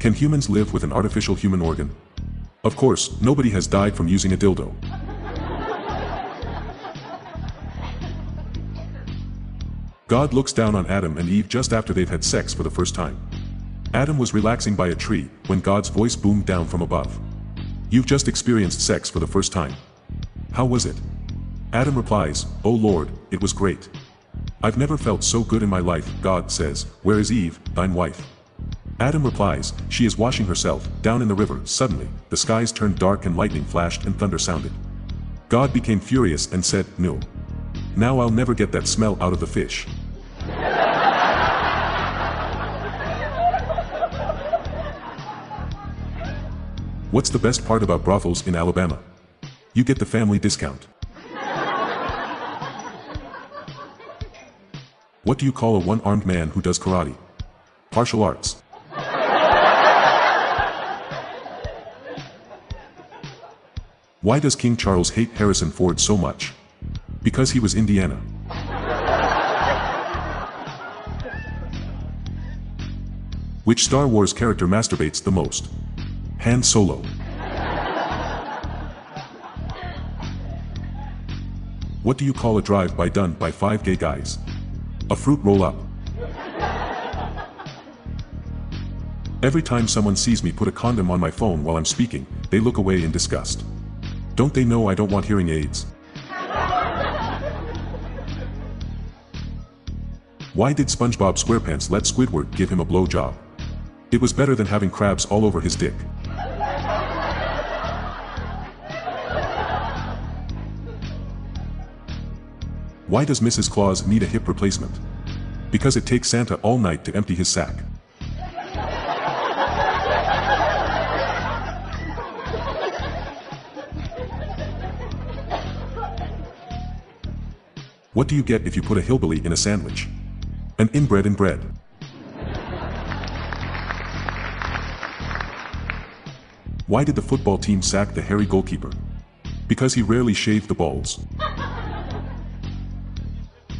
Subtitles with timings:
[0.00, 1.94] Can humans live with an artificial human organ?
[2.64, 4.74] Of course, nobody has died from using a dildo.
[10.08, 12.94] God looks down on Adam and Eve just after they've had sex for the first
[12.94, 13.20] time.
[13.92, 17.20] Adam was relaxing by a tree when God's voice boomed down from above.
[17.90, 19.74] You've just experienced sex for the first time.
[20.52, 20.98] How was it?
[21.74, 23.90] Adam replies, Oh Lord, it was great.
[24.62, 28.26] I've never felt so good in my life, God says, Where is Eve, thine wife?
[29.00, 31.62] Adam replies, She is washing herself, down in the river.
[31.64, 34.72] Suddenly, the skies turned dark and lightning flashed and thunder sounded.
[35.48, 37.18] God became furious and said, No.
[37.96, 39.86] Now I'll never get that smell out of the fish.
[47.10, 48.98] What's the best part about brothels in Alabama?
[49.72, 50.86] You get the family discount.
[55.24, 57.16] What do you call a one-armed man who does karate?
[57.90, 58.62] Partial arts.
[64.22, 66.52] Why does King Charles hate Harrison Ford so much?
[67.22, 68.16] Because he was Indiana.
[73.64, 75.70] Which Star Wars character masturbates the most?
[76.40, 76.96] Han Solo.
[82.02, 84.36] What do you call a drive-by done by five gay guys?
[85.08, 85.76] A fruit roll-up.
[89.42, 92.60] Every time someone sees me put a condom on my phone while I'm speaking, they
[92.60, 93.64] look away in disgust.
[94.40, 95.84] Don't they know I don't want hearing aids?
[100.54, 103.34] Why did SpongeBob SquarePants let Squidward give him a blowjob?
[104.10, 105.92] It was better than having crabs all over his dick.
[113.08, 113.70] Why does Mrs.
[113.70, 114.98] Claus need a hip replacement?
[115.70, 117.74] Because it takes Santa all night to empty his sack.
[128.12, 130.08] What do you get if you put a hillbilly in a sandwich?
[130.80, 131.60] An inbred in bread.
[136.88, 138.90] Why did the football team sack the hairy goalkeeper?
[139.68, 141.24] Because he rarely shaved the balls.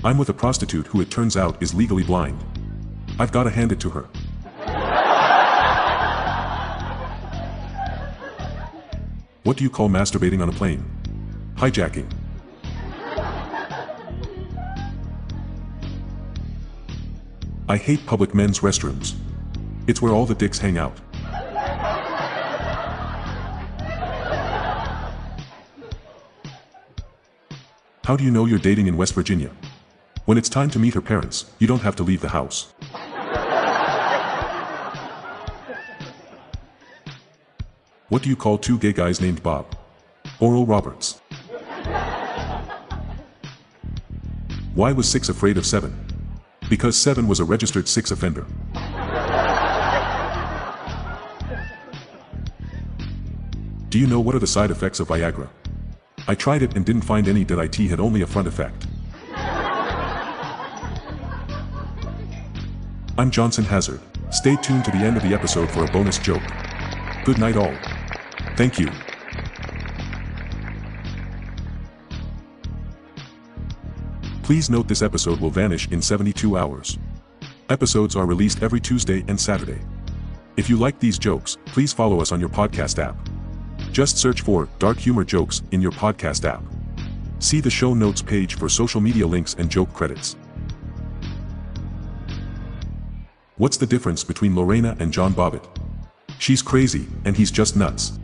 [0.05, 2.39] I'm with a prostitute who it turns out is legally blind.
[3.19, 4.09] I've gotta hand it to her.
[9.43, 10.85] What do you call masturbating on a plane?
[11.55, 12.20] Hijacking.
[17.71, 19.15] I hate public men's restrooms.
[19.87, 20.99] It's where all the dicks hang out.
[28.03, 29.53] How do you know you're dating in West Virginia?
[30.25, 32.73] When it's time to meet her parents, you don't have to leave the house.
[38.09, 39.77] What do you call two gay guys named Bob?
[40.41, 41.21] Oral Roberts.
[44.75, 46.10] Why was 6 afraid of 7?
[46.71, 48.47] Because 7 was a registered 6 offender.
[53.89, 55.49] Do you know what are the side effects of Viagra?
[56.29, 58.87] I tried it and didn't find any that IT had only a front effect.
[63.19, 64.01] I'm Johnson Hazard.
[64.31, 66.43] Stay tuned to the end of the episode for a bonus joke.
[67.25, 67.75] Good night all.
[68.57, 68.93] Thank you.
[74.51, 76.99] Please note this episode will vanish in 72 hours.
[77.69, 79.79] Episodes are released every Tuesday and Saturday.
[80.57, 83.17] If you like these jokes, please follow us on your podcast app.
[83.93, 86.65] Just search for Dark Humor Jokes in your podcast app.
[87.39, 90.35] See the show notes page for social media links and joke credits.
[93.57, 95.65] What's the difference between Lorena and John Bobbitt?
[96.41, 98.19] She's crazy, and he's just nuts.